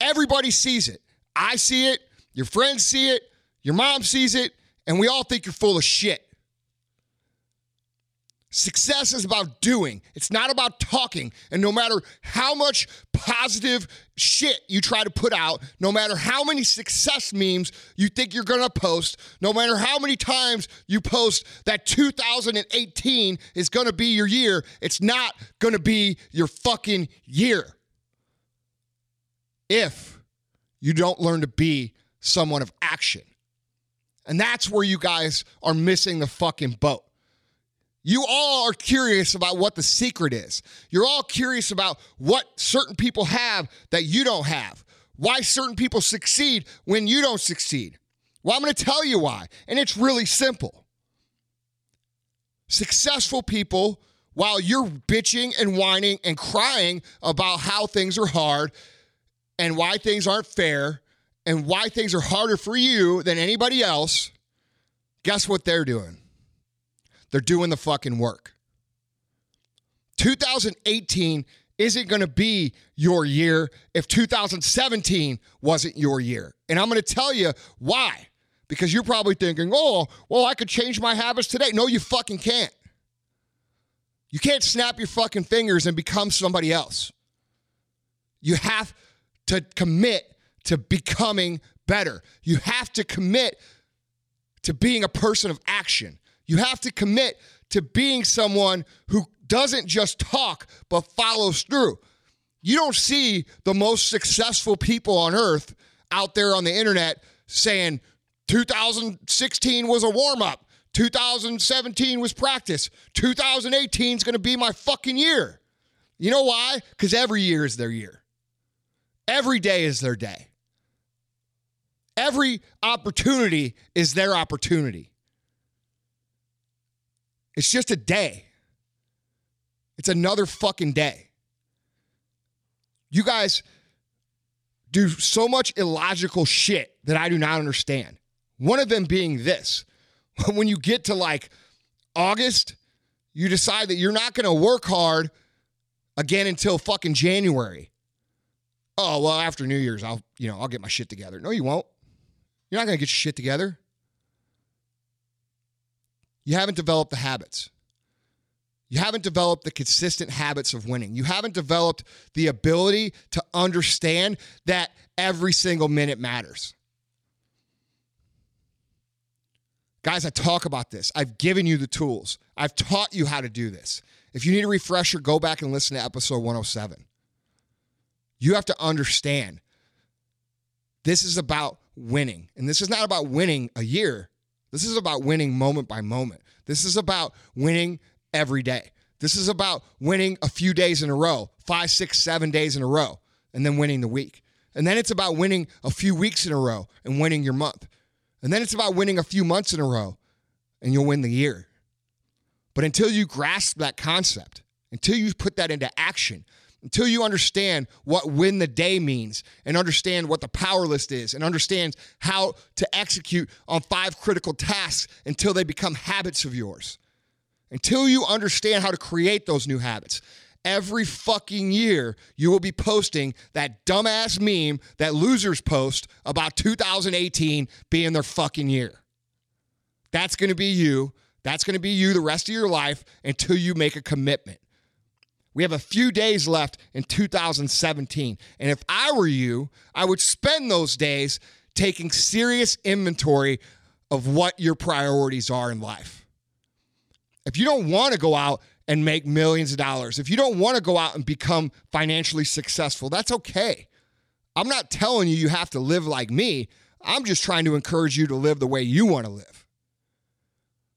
Everybody 0.00 0.50
sees 0.50 0.88
it. 0.88 1.02
I 1.36 1.56
see 1.56 1.90
it. 1.90 2.00
Your 2.32 2.46
friends 2.46 2.84
see 2.84 3.10
it. 3.10 3.22
Your 3.62 3.74
mom 3.74 4.02
sees 4.02 4.34
it. 4.34 4.52
And 4.86 4.98
we 4.98 5.08
all 5.08 5.24
think 5.24 5.46
you're 5.46 5.52
full 5.52 5.76
of 5.76 5.84
shit. 5.84 6.26
Success 8.52 9.12
is 9.12 9.24
about 9.24 9.60
doing, 9.60 10.02
it's 10.16 10.32
not 10.32 10.50
about 10.50 10.80
talking. 10.80 11.32
And 11.52 11.62
no 11.62 11.70
matter 11.70 12.02
how 12.22 12.52
much 12.52 12.88
positive 13.12 13.86
shit 14.16 14.60
you 14.68 14.80
try 14.80 15.04
to 15.04 15.10
put 15.10 15.32
out, 15.32 15.62
no 15.78 15.92
matter 15.92 16.16
how 16.16 16.42
many 16.42 16.64
success 16.64 17.32
memes 17.32 17.70
you 17.96 18.08
think 18.08 18.34
you're 18.34 18.42
gonna 18.42 18.68
post, 18.68 19.18
no 19.40 19.52
matter 19.52 19.76
how 19.76 20.00
many 20.00 20.16
times 20.16 20.66
you 20.88 21.00
post 21.00 21.46
that 21.64 21.86
2018 21.86 23.38
is 23.54 23.68
gonna 23.68 23.92
be 23.92 24.06
your 24.06 24.26
year, 24.26 24.64
it's 24.80 25.00
not 25.00 25.34
gonna 25.60 25.78
be 25.78 26.18
your 26.32 26.48
fucking 26.48 27.08
year. 27.24 27.64
If 29.68 30.18
you 30.80 30.92
don't 30.92 31.20
learn 31.20 31.42
to 31.42 31.46
be 31.46 31.94
someone 32.18 32.62
of 32.62 32.72
action. 32.82 33.22
And 34.26 34.40
that's 34.40 34.68
where 34.68 34.82
you 34.82 34.98
guys 34.98 35.44
are 35.62 35.74
missing 35.74 36.18
the 36.18 36.26
fucking 36.26 36.78
boat. 36.80 37.04
You 38.02 38.24
all 38.28 38.68
are 38.68 38.72
curious 38.72 39.34
about 39.34 39.58
what 39.58 39.74
the 39.74 39.82
secret 39.82 40.32
is. 40.32 40.62
You're 40.88 41.06
all 41.06 41.22
curious 41.22 41.70
about 41.70 41.98
what 42.18 42.46
certain 42.56 42.96
people 42.96 43.26
have 43.26 43.68
that 43.90 44.04
you 44.04 44.24
don't 44.24 44.46
have. 44.46 44.84
Why 45.16 45.40
certain 45.42 45.76
people 45.76 46.00
succeed 46.00 46.64
when 46.84 47.06
you 47.06 47.20
don't 47.20 47.40
succeed. 47.40 47.98
Well, 48.42 48.56
I'm 48.56 48.62
going 48.62 48.72
to 48.72 48.84
tell 48.84 49.04
you 49.04 49.18
why. 49.18 49.46
And 49.68 49.78
it's 49.78 49.98
really 49.98 50.24
simple. 50.24 50.86
Successful 52.68 53.42
people, 53.42 54.00
while 54.32 54.58
you're 54.60 54.86
bitching 54.86 55.60
and 55.60 55.76
whining 55.76 56.18
and 56.24 56.38
crying 56.38 57.02
about 57.22 57.60
how 57.60 57.86
things 57.86 58.16
are 58.16 58.26
hard 58.26 58.72
and 59.58 59.76
why 59.76 59.98
things 59.98 60.26
aren't 60.26 60.46
fair 60.46 61.02
and 61.44 61.66
why 61.66 61.90
things 61.90 62.14
are 62.14 62.20
harder 62.20 62.56
for 62.56 62.76
you 62.76 63.22
than 63.22 63.36
anybody 63.36 63.82
else, 63.82 64.30
guess 65.22 65.46
what 65.46 65.66
they're 65.66 65.84
doing? 65.84 66.19
They're 67.30 67.40
doing 67.40 67.70
the 67.70 67.76
fucking 67.76 68.18
work. 68.18 68.54
2018 70.16 71.44
isn't 71.78 72.08
going 72.08 72.20
to 72.20 72.26
be 72.26 72.74
your 72.94 73.24
year 73.24 73.70
if 73.94 74.06
2017 74.06 75.38
wasn't 75.62 75.96
your 75.96 76.20
year. 76.20 76.54
And 76.68 76.78
I'm 76.78 76.88
going 76.90 77.00
to 77.00 77.14
tell 77.14 77.32
you 77.32 77.52
why. 77.78 78.28
because 78.70 78.94
you're 78.94 79.02
probably 79.02 79.34
thinking, 79.34 79.72
oh, 79.74 80.06
well, 80.28 80.46
I 80.46 80.54
could 80.54 80.68
change 80.68 81.00
my 81.00 81.14
habits 81.14 81.48
today. 81.48 81.70
No, 81.74 81.88
you 81.88 81.98
fucking 81.98 82.38
can't. 82.38 82.72
You 84.30 84.38
can't 84.38 84.62
snap 84.62 84.98
your 84.98 85.08
fucking 85.08 85.44
fingers 85.44 85.88
and 85.88 85.96
become 85.96 86.30
somebody 86.30 86.72
else. 86.72 87.10
You 88.40 88.54
have 88.54 88.94
to 89.46 89.60
commit 89.74 90.22
to 90.64 90.78
becoming 90.78 91.60
better. 91.88 92.22
You 92.44 92.58
have 92.58 92.92
to 92.92 93.02
commit 93.02 93.58
to 94.62 94.72
being 94.72 95.02
a 95.02 95.08
person 95.08 95.50
of 95.50 95.58
action. 95.66 96.18
You 96.50 96.56
have 96.56 96.80
to 96.80 96.90
commit 96.90 97.40
to 97.68 97.80
being 97.80 98.24
someone 98.24 98.84
who 99.06 99.24
doesn't 99.46 99.86
just 99.86 100.18
talk, 100.18 100.66
but 100.88 101.02
follows 101.12 101.62
through. 101.62 102.00
You 102.60 102.74
don't 102.74 102.96
see 102.96 103.44
the 103.62 103.72
most 103.72 104.08
successful 104.10 104.76
people 104.76 105.16
on 105.16 105.32
earth 105.32 105.76
out 106.10 106.34
there 106.34 106.56
on 106.56 106.64
the 106.64 106.74
internet 106.74 107.22
saying 107.46 108.00
2016 108.48 109.86
was 109.86 110.02
a 110.02 110.10
warm 110.10 110.42
up, 110.42 110.64
2017 110.92 112.18
was 112.18 112.32
practice, 112.32 112.90
2018 113.14 114.16
is 114.16 114.24
going 114.24 114.32
to 114.32 114.40
be 114.40 114.56
my 114.56 114.72
fucking 114.72 115.16
year. 115.16 115.60
You 116.18 116.32
know 116.32 116.42
why? 116.42 116.80
Because 116.90 117.14
every 117.14 117.42
year 117.42 117.64
is 117.64 117.76
their 117.76 117.90
year, 117.90 118.24
every 119.28 119.60
day 119.60 119.84
is 119.84 120.00
their 120.00 120.16
day. 120.16 120.48
Every 122.16 122.60
opportunity 122.82 123.76
is 123.94 124.14
their 124.14 124.34
opportunity. 124.34 125.12
It's 127.60 127.70
just 127.70 127.90
a 127.90 127.96
day. 127.96 128.46
It's 129.98 130.08
another 130.08 130.46
fucking 130.46 130.94
day. 130.94 131.28
You 133.10 133.22
guys 133.22 133.62
do 134.90 135.10
so 135.10 135.46
much 135.46 135.74
illogical 135.76 136.46
shit 136.46 136.96
that 137.04 137.18
I 137.18 137.28
do 137.28 137.36
not 137.36 137.58
understand. 137.58 138.16
One 138.56 138.78
of 138.78 138.88
them 138.88 139.04
being 139.04 139.44
this 139.44 139.84
when 140.54 140.68
you 140.68 140.78
get 140.78 141.04
to 141.04 141.14
like 141.14 141.50
August, 142.16 142.76
you 143.34 143.50
decide 143.50 143.88
that 143.88 143.96
you're 143.96 144.10
not 144.10 144.32
going 144.32 144.46
to 144.46 144.54
work 144.54 144.86
hard 144.86 145.30
again 146.16 146.46
until 146.46 146.78
fucking 146.78 147.12
January. 147.12 147.90
Oh, 148.96 149.20
well, 149.20 149.38
after 149.38 149.66
New 149.66 149.76
Year's, 149.76 150.02
I'll, 150.02 150.22
you 150.38 150.48
know, 150.48 150.58
I'll 150.58 150.68
get 150.68 150.80
my 150.80 150.88
shit 150.88 151.10
together. 151.10 151.38
No, 151.40 151.50
you 151.50 151.64
won't. 151.64 151.84
You're 152.70 152.80
not 152.80 152.86
going 152.86 152.96
to 152.96 153.00
get 153.00 153.10
your 153.10 153.16
shit 153.16 153.36
together. 153.36 153.78
You 156.44 156.56
haven't 156.56 156.74
developed 156.74 157.10
the 157.10 157.16
habits. 157.16 157.70
You 158.88 158.98
haven't 158.98 159.22
developed 159.22 159.64
the 159.64 159.70
consistent 159.70 160.30
habits 160.30 160.74
of 160.74 160.86
winning. 160.86 161.14
You 161.14 161.22
haven't 161.24 161.54
developed 161.54 162.02
the 162.34 162.48
ability 162.48 163.14
to 163.30 163.44
understand 163.54 164.36
that 164.66 164.90
every 165.16 165.52
single 165.52 165.88
minute 165.88 166.18
matters. 166.18 166.74
Guys, 170.02 170.24
I 170.24 170.30
talk 170.30 170.64
about 170.64 170.90
this. 170.90 171.12
I've 171.14 171.38
given 171.38 171.66
you 171.66 171.76
the 171.76 171.86
tools. 171.86 172.38
I've 172.56 172.74
taught 172.74 173.14
you 173.14 173.26
how 173.26 173.40
to 173.40 173.48
do 173.48 173.70
this. 173.70 174.02
If 174.32 174.46
you 174.46 174.52
need 174.52 174.64
a 174.64 174.68
refresher, 174.68 175.20
go 175.20 175.38
back 175.38 175.62
and 175.62 175.72
listen 175.72 175.96
to 175.96 176.02
episode 176.02 176.38
107. 176.38 177.04
You 178.38 178.54
have 178.54 178.64
to 178.66 178.76
understand 178.80 179.60
this 181.04 181.22
is 181.22 181.36
about 181.38 181.78
winning. 181.94 182.48
And 182.56 182.68
this 182.68 182.80
is 182.80 182.88
not 182.88 183.04
about 183.04 183.28
winning 183.28 183.70
a 183.76 183.82
year. 183.82 184.29
This 184.72 184.84
is 184.84 184.96
about 184.96 185.22
winning 185.22 185.52
moment 185.52 185.88
by 185.88 186.00
moment. 186.00 186.42
This 186.66 186.84
is 186.84 186.96
about 186.96 187.34
winning 187.54 188.00
every 188.32 188.62
day. 188.62 188.90
This 189.18 189.36
is 189.36 189.48
about 189.48 189.82
winning 190.00 190.38
a 190.42 190.48
few 190.48 190.72
days 190.72 191.02
in 191.02 191.10
a 191.10 191.14
row, 191.14 191.50
five, 191.66 191.90
six, 191.90 192.20
seven 192.20 192.50
days 192.50 192.76
in 192.76 192.82
a 192.82 192.86
row, 192.86 193.20
and 193.52 193.66
then 193.66 193.76
winning 193.76 194.00
the 194.00 194.08
week. 194.08 194.42
And 194.74 194.86
then 194.86 194.96
it's 194.96 195.10
about 195.10 195.36
winning 195.36 195.66
a 195.82 195.90
few 195.90 196.14
weeks 196.14 196.46
in 196.46 196.52
a 196.52 196.58
row 196.58 196.88
and 197.04 197.20
winning 197.20 197.42
your 197.42 197.52
month. 197.52 197.88
And 198.42 198.52
then 198.52 198.62
it's 198.62 198.72
about 198.72 198.94
winning 198.94 199.18
a 199.18 199.24
few 199.24 199.44
months 199.44 199.72
in 199.72 199.80
a 199.80 199.84
row 199.84 200.16
and 200.80 200.92
you'll 200.92 201.06
win 201.06 201.20
the 201.20 201.30
year. 201.30 201.68
But 202.74 202.84
until 202.84 203.10
you 203.10 203.26
grasp 203.26 203.78
that 203.78 203.96
concept, 203.96 204.62
until 204.92 205.16
you 205.16 205.34
put 205.34 205.56
that 205.56 205.70
into 205.70 205.90
action, 205.98 206.44
until 206.82 207.06
you 207.06 207.22
understand 207.22 207.86
what 208.04 208.30
win 208.30 208.58
the 208.58 208.66
day 208.66 208.98
means 208.98 209.44
and 209.64 209.76
understand 209.76 210.28
what 210.28 210.40
the 210.40 210.48
power 210.48 210.86
list 210.86 211.12
is 211.12 211.34
and 211.34 211.44
understand 211.44 211.96
how 212.20 212.54
to 212.76 212.96
execute 212.96 213.48
on 213.68 213.80
five 213.82 214.18
critical 214.18 214.54
tasks 214.54 215.12
until 215.26 215.52
they 215.52 215.64
become 215.64 215.94
habits 215.94 216.44
of 216.44 216.54
yours. 216.54 216.98
Until 217.70 218.08
you 218.08 218.24
understand 218.24 218.82
how 218.82 218.90
to 218.90 218.96
create 218.96 219.46
those 219.46 219.68
new 219.68 219.78
habits. 219.78 220.20
Every 220.64 221.04
fucking 221.04 221.72
year, 221.72 222.16
you 222.36 222.50
will 222.50 222.60
be 222.60 222.72
posting 222.72 223.34
that 223.54 223.86
dumbass 223.86 224.38
meme 224.40 224.80
that 224.98 225.14
losers 225.14 225.60
post 225.60 226.08
about 226.26 226.56
2018 226.56 227.68
being 227.90 228.12
their 228.12 228.22
fucking 228.22 228.68
year. 228.68 228.92
That's 230.12 230.36
to 230.50 230.54
be 230.54 230.66
you. 230.66 231.12
That's 231.42 231.64
to 231.74 231.78
be 231.78 231.90
you 231.90 232.12
the 232.12 232.20
rest 232.20 232.48
of 232.48 232.54
your 232.54 232.68
life 232.68 233.04
until 233.24 233.56
you 233.56 233.74
make 233.74 233.96
a 233.96 234.02
commitment. 234.02 234.58
We 235.54 235.62
have 235.64 235.72
a 235.72 235.78
few 235.78 236.12
days 236.12 236.46
left 236.46 236.78
in 236.94 237.02
2017. 237.02 238.38
And 238.58 238.70
if 238.70 238.82
I 238.88 239.12
were 239.12 239.26
you, 239.26 239.70
I 239.94 240.04
would 240.04 240.20
spend 240.20 240.70
those 240.70 240.96
days 240.96 241.40
taking 241.74 242.10
serious 242.10 242.76
inventory 242.84 243.58
of 244.10 244.26
what 244.26 244.58
your 244.58 244.74
priorities 244.74 245.50
are 245.50 245.70
in 245.70 245.80
life. 245.80 246.26
If 247.46 247.56
you 247.56 247.64
don't 247.64 247.90
want 247.90 248.12
to 248.12 248.18
go 248.18 248.34
out 248.34 248.60
and 248.86 249.04
make 249.04 249.26
millions 249.26 249.72
of 249.72 249.78
dollars, 249.78 250.18
if 250.18 250.28
you 250.28 250.36
don't 250.36 250.58
want 250.58 250.76
to 250.76 250.82
go 250.82 250.98
out 250.98 251.14
and 251.14 251.24
become 251.24 251.72
financially 251.90 252.44
successful, 252.44 253.08
that's 253.08 253.32
okay. 253.32 253.86
I'm 254.54 254.68
not 254.68 254.90
telling 254.90 255.28
you 255.28 255.36
you 255.36 255.48
have 255.48 255.70
to 255.70 255.80
live 255.80 256.06
like 256.06 256.30
me. 256.30 256.68
I'm 257.02 257.24
just 257.24 257.42
trying 257.42 257.64
to 257.64 257.74
encourage 257.74 258.16
you 258.16 258.26
to 258.26 258.34
live 258.36 258.60
the 258.60 258.66
way 258.66 258.82
you 258.82 259.06
want 259.06 259.26
to 259.26 259.32
live. 259.32 259.64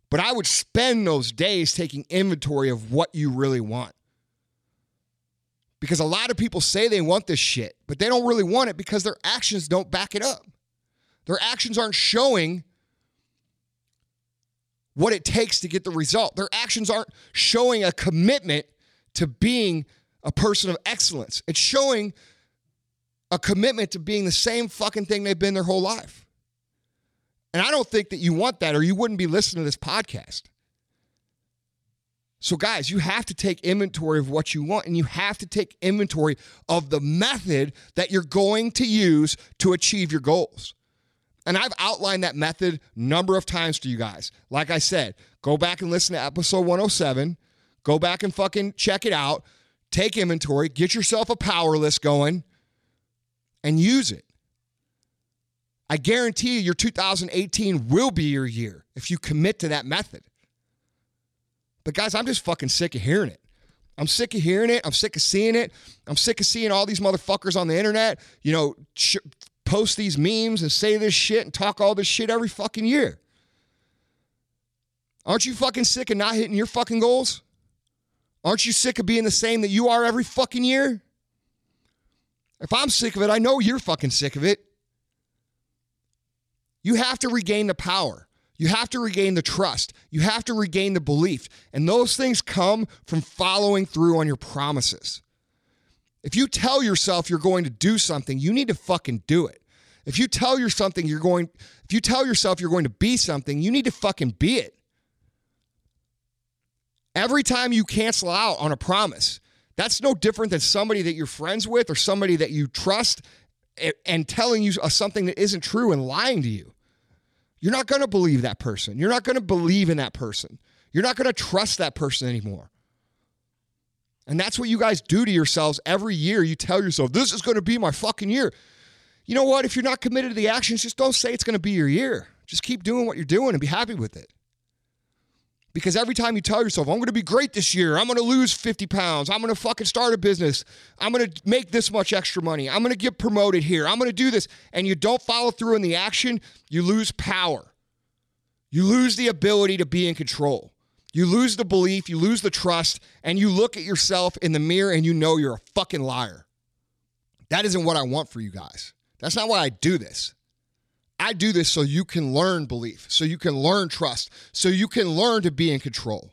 But 0.10 0.20
I 0.20 0.32
would 0.32 0.46
spend 0.46 1.08
those 1.08 1.32
days 1.32 1.74
taking 1.74 2.06
inventory 2.10 2.70
of 2.70 2.92
what 2.92 3.14
you 3.16 3.32
really 3.32 3.62
want 3.62 3.94
because 5.84 6.00
a 6.00 6.06
lot 6.06 6.32
of 6.32 6.38
people 6.38 6.62
say 6.62 6.88
they 6.88 7.02
want 7.02 7.28
this 7.28 7.40
shit, 7.40 7.76
but 7.88 8.00
they 8.00 8.08
don't 8.08 8.26
really 8.26 8.42
want 8.42 8.70
it 8.70 8.78
because 8.78 9.04
their 9.04 9.18
actions 9.26 9.68
don't 9.68 9.92
back 9.92 10.16
it 10.16 10.24
up. 10.24 10.48
Their 11.26 11.38
actions 11.42 11.78
aren't 11.78 11.94
showing 11.94 12.64
what 14.94 15.12
it 15.12 15.26
takes 15.26 15.60
to 15.60 15.68
get 15.68 15.84
the 15.84 15.92
result. 15.92 16.38
Their 16.38 16.48
actions 16.54 16.90
aren't 16.90 17.10
showing 17.34 17.84
a 17.84 17.92
commitment 17.92 18.66
to 19.16 19.28
being 19.28 19.86
a 20.24 20.32
person 20.32 20.70
of 20.70 20.78
excellence. 20.86 21.44
It's 21.50 21.60
showing 21.60 22.14
a 23.30 23.38
commitment 23.38 23.92
to 23.92 24.00
being 24.00 24.24
the 24.24 24.32
same 24.32 24.70
fucking 24.70 25.08
thing 25.08 25.26
they've 25.26 25.38
been 25.38 25.54
their 25.54 25.64
whole 25.64 25.82
life. 25.82 26.26
And 27.54 27.62
I 27.62 27.72
don't 27.72 27.90
think 27.90 28.12
that 28.12 28.20
you 28.20 28.32
want 28.32 28.62
that 28.62 28.74
or 28.74 28.84
you 28.84 28.96
wouldn't 28.96 29.18
be 29.18 29.28
listening 29.28 29.64
to 29.64 29.66
this 29.66 29.76
podcast. 29.76 30.44
So, 32.44 32.58
guys, 32.58 32.90
you 32.90 32.98
have 32.98 33.26
to 33.28 33.34
take 33.34 33.62
inventory 33.62 34.20
of 34.20 34.30
what 34.30 34.54
you 34.54 34.64
want 34.64 34.86
and 34.86 34.98
you 34.98 35.06
have 35.06 35.38
to 35.38 35.46
take 35.46 35.78
inventory 35.82 36.36
of 36.68 36.90
the 36.90 37.00
method 37.00 37.72
that 37.96 38.12
you're 38.12 38.22
going 38.22 38.72
to 38.72 38.86
use 38.86 39.38
to 39.60 39.72
achieve 39.72 40.12
your 40.12 40.20
goals. 40.20 40.74
And 41.46 41.58
I've 41.58 41.72
outlined 41.80 42.26
that 42.26 42.36
method 42.36 42.82
number 42.98 43.38
of 43.38 43.46
times 43.46 43.80
to 43.80 43.90
you 43.90 43.96
guys. 43.96 44.34
Like 44.50 44.70
I 44.70 44.80
said, 44.80 45.16
go 45.42 45.56
back 45.56 45.82
and 45.82 45.90
listen 45.90 46.16
to 46.16 46.22
episode 46.22 46.66
107. 46.66 47.38
Go 47.84 47.98
back 47.98 48.24
and 48.24 48.36
fucking 48.36 48.74
check 48.74 49.06
it 49.06 49.14
out. 49.14 49.46
Take 49.90 50.18
inventory, 50.18 50.68
get 50.68 50.94
yourself 50.94 51.30
a 51.30 51.38
power 51.38 51.78
list 51.78 52.02
going, 52.02 52.44
and 53.64 53.80
use 53.80 54.12
it. 54.12 54.26
I 55.90 55.96
guarantee 55.96 56.56
you, 56.56 56.60
your 56.60 56.74
2018 56.74 57.88
will 57.88 58.12
be 58.12 58.26
your 58.26 58.46
year 58.46 58.84
if 58.98 59.10
you 59.10 59.18
commit 59.18 59.60
to 59.60 59.70
that 59.70 59.86
method. 59.86 60.24
But 61.84 61.94
guys, 61.94 62.16
I'm 62.16 62.26
just 62.26 62.44
fucking 62.46 62.70
sick 62.70 62.96
of 62.96 63.02
hearing 63.02 63.30
it. 63.30 63.40
I'm 63.98 64.08
sick 64.08 64.34
of 64.34 64.42
hearing 64.42 64.70
it. 64.70 64.82
I'm 64.86 64.92
sick 64.92 65.16
of 65.16 65.22
seeing 65.22 65.56
it. 65.56 65.72
I'm 66.08 66.16
sick 66.16 66.40
of 66.40 66.46
seeing 66.46 66.72
all 66.72 66.86
these 66.86 67.00
motherfuckers 67.00 67.60
on 67.60 67.68
the 67.68 67.78
internet, 67.78 68.20
you 68.42 68.52
know, 68.52 68.76
sh- 68.96 69.18
post 69.66 69.98
these 69.98 70.18
memes 70.18 70.62
and 70.62 70.72
say 70.72 70.98
this 70.98 71.14
shit 71.14 71.44
and 71.44 71.54
talk 71.54 71.80
all 71.80 71.96
this 71.96 72.08
shit 72.08 72.30
every 72.30 72.50
fucking 72.50 72.86
year. 72.86 73.20
Aren't 75.26 75.46
you 75.46 75.54
fucking 75.54 75.86
sick 75.86 76.10
of 76.10 76.18
not 76.18 76.36
hitting 76.36 76.56
your 76.56 76.66
fucking 76.66 77.00
goals? 77.00 77.42
Aren't 78.44 78.66
you 78.66 78.72
sick 78.72 79.00
of 79.00 79.06
being 79.06 79.24
the 79.24 79.32
same 79.32 79.62
that 79.62 79.70
you 79.70 79.88
are 79.90 80.04
every 80.04 80.24
fucking 80.24 80.64
year? 80.64 81.02
If 82.60 82.74
I'm 82.74 82.90
sick 82.90 83.16
of 83.16 83.22
it, 83.22 83.30
I 83.30 83.40
know 83.40 83.60
you're 83.60 83.80
fucking 83.80 84.10
sick 84.10 84.36
of 84.36 84.44
it. 84.44 84.60
You 86.82 86.96
have 86.96 87.20
to 87.20 87.30
regain 87.30 87.68
the 87.68 87.76
power. 87.76 88.28
You 88.58 88.68
have 88.68 88.90
to 88.92 89.00
regain 89.00 89.34
the 89.34 89.42
trust. 89.42 89.94
You 90.10 90.22
have 90.22 90.46
to 90.46 90.54
regain 90.54 90.94
the 90.94 91.02
belief. 91.02 91.50
And 91.72 91.88
those 91.88 92.16
things 92.16 92.42
come 92.42 92.88
from 93.06 93.22
following 93.22 93.86
through 93.86 94.20
on 94.20 94.28
your 94.28 94.36
promises. 94.36 95.22
If 96.24 96.36
you 96.36 96.48
tell 96.48 96.84
yourself 96.84 97.30
you're 97.30 97.40
going 97.40 97.64
to 97.66 97.70
do 97.70 97.98
something, 97.98 98.38
you 98.38 98.54
need 98.54 98.70
to 98.70 98.76
fucking 98.76 99.24
do 99.28 99.48
it. 99.48 99.62
If 100.06 100.20
you 100.20 100.28
tell 100.28 100.60
yourself 100.60 100.88
something 100.88 101.06
you're 101.06 101.20
going 101.20 101.50
if 101.86 101.94
you 101.94 102.00
tell 102.00 102.26
yourself 102.26 102.60
you're 102.60 102.70
going 102.70 102.84
to 102.84 102.90
be 102.90 103.18
something, 103.18 103.60
you 103.60 103.72
need 103.72 103.86
to 103.86 103.92
fucking 103.92 104.32
be 104.32 104.58
it. 104.58 104.76
Every 107.16 107.44
time 107.44 107.72
you 107.72 107.84
cancel 107.84 108.30
out 108.30 108.58
on 108.60 108.72
a 108.72 108.78
promise, 108.78 109.40
that's 109.76 110.02
no 110.02 110.14
different 110.14 110.52
than 110.52 110.60
somebody 110.60 111.02
that 111.04 111.14
you're 111.14 111.26
friends 111.26 111.68
with 111.68 111.90
or 111.90 111.96
somebody 111.96 112.36
that 112.38 112.52
you 112.52 112.68
trust 112.68 113.22
and 114.06 114.28
telling 114.28 114.64
you 114.64 114.72
something 114.72 115.26
that 115.26 115.40
isn't 115.40 115.62
true 115.62 115.92
and 115.92 116.06
lying 116.06 116.42
to 116.44 116.50
you. 116.50 116.73
You're 117.64 117.72
not 117.72 117.88
going 117.88 118.02
to 118.02 118.10
believe 118.10 118.42
that 118.42 118.60
person. 118.60 118.98
You're 118.98 119.10
not 119.10 119.24
going 119.24 119.38
to 119.38 119.42
believe 119.42 119.90
in 119.90 119.96
that 119.96 120.12
person. 120.12 120.60
You're 120.92 121.02
not 121.02 121.16
going 121.16 121.28
to 121.28 121.34
trust 121.34 121.78
that 121.78 121.96
person 121.96 122.28
anymore. 122.28 122.70
And 124.28 124.38
that's 124.38 124.60
what 124.60 124.68
you 124.68 124.78
guys 124.78 125.00
do 125.00 125.24
to 125.24 125.32
yourselves 125.32 125.80
every 125.86 126.14
year. 126.14 126.44
You 126.44 126.56
tell 126.56 126.84
yourself, 126.84 127.14
this 127.14 127.32
is 127.32 127.42
going 127.42 127.56
to 127.56 127.62
be 127.62 127.78
my 127.78 127.92
fucking 127.92 128.30
year. 128.30 128.52
You 129.24 129.36
know 129.36 129.46
what? 129.46 129.64
If 129.64 129.78
you're 129.78 129.84
not 129.84 130.02
committed 130.02 130.32
to 130.32 130.36
the 130.36 130.50
actions, 130.50 130.82
just 130.82 130.98
don't 130.98 131.16
say 131.16 131.32
it's 131.34 131.46
going 131.46 131.54
to 131.54 131.60
be 131.60 131.72
your 131.72 131.88
year. 131.88 132.28
Just 132.48 132.64
keep 132.64 132.84
doing 132.84 133.06
what 133.06 133.16
you're 133.16 133.24
doing 133.24 133.52
and 133.52 133.62
be 133.62 133.68
happy 133.68 133.96
with 133.96 134.18
it. 134.18 134.28
Because 135.74 135.96
every 135.96 136.14
time 136.14 136.36
you 136.36 136.42
tell 136.42 136.62
yourself, 136.62 136.88
I'm 136.88 136.96
going 136.96 137.08
to 137.08 137.12
be 137.14 137.24
great 137.24 137.54
this 137.54 137.74
year, 137.74 137.98
I'm 137.98 138.06
going 138.06 138.18
to 138.18 138.24
lose 138.24 138.54
50 138.54 138.86
pounds, 138.88 139.30
I'm 139.30 139.42
going 139.42 139.54
to 139.54 139.60
fucking 139.60 139.88
start 139.88 140.14
a 140.14 140.18
business, 140.20 140.64
I'm 141.00 141.12
going 141.12 141.30
to 141.30 141.42
make 141.46 141.72
this 141.72 141.92
much 141.92 142.14
extra 142.14 142.44
money, 142.44 142.70
I'm 142.70 142.84
going 142.84 142.92
to 142.92 142.98
get 142.98 143.18
promoted 143.18 143.64
here, 143.64 143.88
I'm 143.88 143.98
going 143.98 144.10
to 144.10 144.16
do 144.16 144.30
this, 144.30 144.48
and 144.72 144.86
you 144.86 144.94
don't 144.94 145.22
follow 145.22 145.50
through 145.50 145.76
in 145.76 145.82
the 145.82 145.96
action, 145.96 146.42
you 146.70 146.84
lose 146.84 147.12
power. 147.12 147.74
You 148.70 148.84
lose 148.86 149.16
the 149.16 149.28
ability 149.28 149.78
to 149.78 149.86
be 149.86 150.08
in 150.08 150.16
control. 150.16 150.74
You 151.14 151.28
lose 151.28 151.58
the 151.58 151.66
belief, 151.66 152.10
you 152.10 152.18
lose 152.18 152.42
the 152.42 152.50
trust, 152.50 153.00
and 153.24 153.38
you 153.38 153.50
look 153.50 153.78
at 153.78 153.84
yourself 153.84 154.36
in 154.42 154.52
the 154.52 154.60
mirror 154.60 154.92
and 154.92 155.06
you 155.06 155.14
know 155.14 155.38
you're 155.38 155.54
a 155.54 155.72
fucking 155.76 156.02
liar. 156.02 156.48
That 157.50 157.66
isn't 157.66 157.84
what 157.84 157.98
I 157.98 158.02
want 158.02 158.30
for 158.30 158.42
you 158.42 158.50
guys. 158.50 158.94
That's 159.20 159.36
not 159.36 159.48
why 159.48 159.60
I 159.60 159.70
do 159.70 160.00
this. 160.00 160.34
I 161.20 161.34
do 161.34 161.52
this 161.52 161.70
so 161.70 161.82
you 161.82 162.06
can 162.06 162.34
learn 162.34 162.66
belief, 162.66 163.06
so 163.10 163.24
you 163.24 163.38
can 163.38 163.56
learn 163.56 163.90
trust, 163.90 164.32
so 164.52 164.70
you 164.70 164.88
can 164.88 165.10
learn 165.10 165.44
to 165.44 165.52
be 165.52 165.72
in 165.72 165.80
control. 165.80 166.32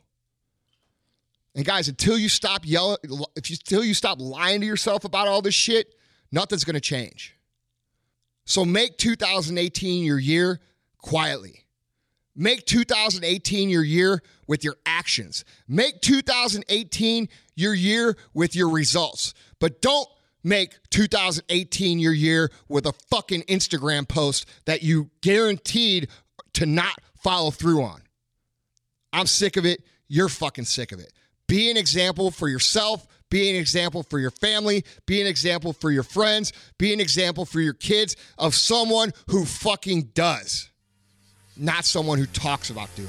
And 1.55 1.65
guys, 1.65 1.87
until 1.87 2.17
you 2.17 2.29
stop 2.29 2.61
yelling, 2.65 2.97
if 3.35 3.49
you 3.49 3.57
until 3.59 3.83
you 3.83 3.93
stop 3.93 4.19
lying 4.19 4.61
to 4.61 4.67
yourself 4.67 5.03
about 5.03 5.27
all 5.27 5.41
this 5.41 5.55
shit, 5.55 5.95
nothing's 6.31 6.63
to 6.75 6.81
change. 6.81 7.35
So 8.45 8.65
make 8.65 8.97
2018 8.97 10.03
your 10.03 10.19
year 10.19 10.59
quietly. 10.97 11.65
Make 12.35 12.65
2018 12.65 13.69
your 13.69 13.83
year 13.83 14.21
with 14.47 14.63
your 14.63 14.77
actions. 14.85 15.43
Make 15.67 16.01
2018 16.01 17.27
your 17.55 17.73
year 17.73 18.17
with 18.33 18.55
your 18.55 18.69
results. 18.69 19.33
But 19.59 19.81
don't 19.81 20.07
make 20.43 20.73
2018 20.89 21.99
your 21.99 22.13
year 22.13 22.51
with 22.67 22.85
a 22.85 22.93
fucking 23.09 23.43
Instagram 23.43 24.07
post 24.07 24.45
that 24.65 24.83
you 24.83 25.09
guaranteed 25.21 26.07
to 26.53 26.65
not 26.65 26.95
follow 27.21 27.51
through 27.51 27.83
on. 27.83 28.01
I'm 29.13 29.27
sick 29.27 29.57
of 29.57 29.65
it. 29.65 29.83
You're 30.07 30.29
fucking 30.29 30.65
sick 30.65 30.91
of 30.91 30.99
it. 30.99 31.13
Be 31.47 31.69
an 31.69 31.77
example 31.77 32.31
for 32.31 32.47
yourself. 32.47 33.05
Be 33.29 33.49
an 33.49 33.55
example 33.55 34.03
for 34.03 34.19
your 34.19 34.31
family. 34.31 34.83
Be 35.05 35.21
an 35.21 35.27
example 35.27 35.73
for 35.73 35.89
your 35.89 36.03
friends. 36.03 36.53
Be 36.77 36.93
an 36.93 36.99
example 36.99 37.45
for 37.45 37.59
your 37.59 37.73
kids 37.73 38.15
of 38.37 38.55
someone 38.55 39.11
who 39.27 39.45
fucking 39.45 40.11
does, 40.13 40.69
not 41.57 41.85
someone 41.85 42.17
who 42.17 42.25
talks 42.25 42.69
about 42.69 42.93
doing. 42.95 43.07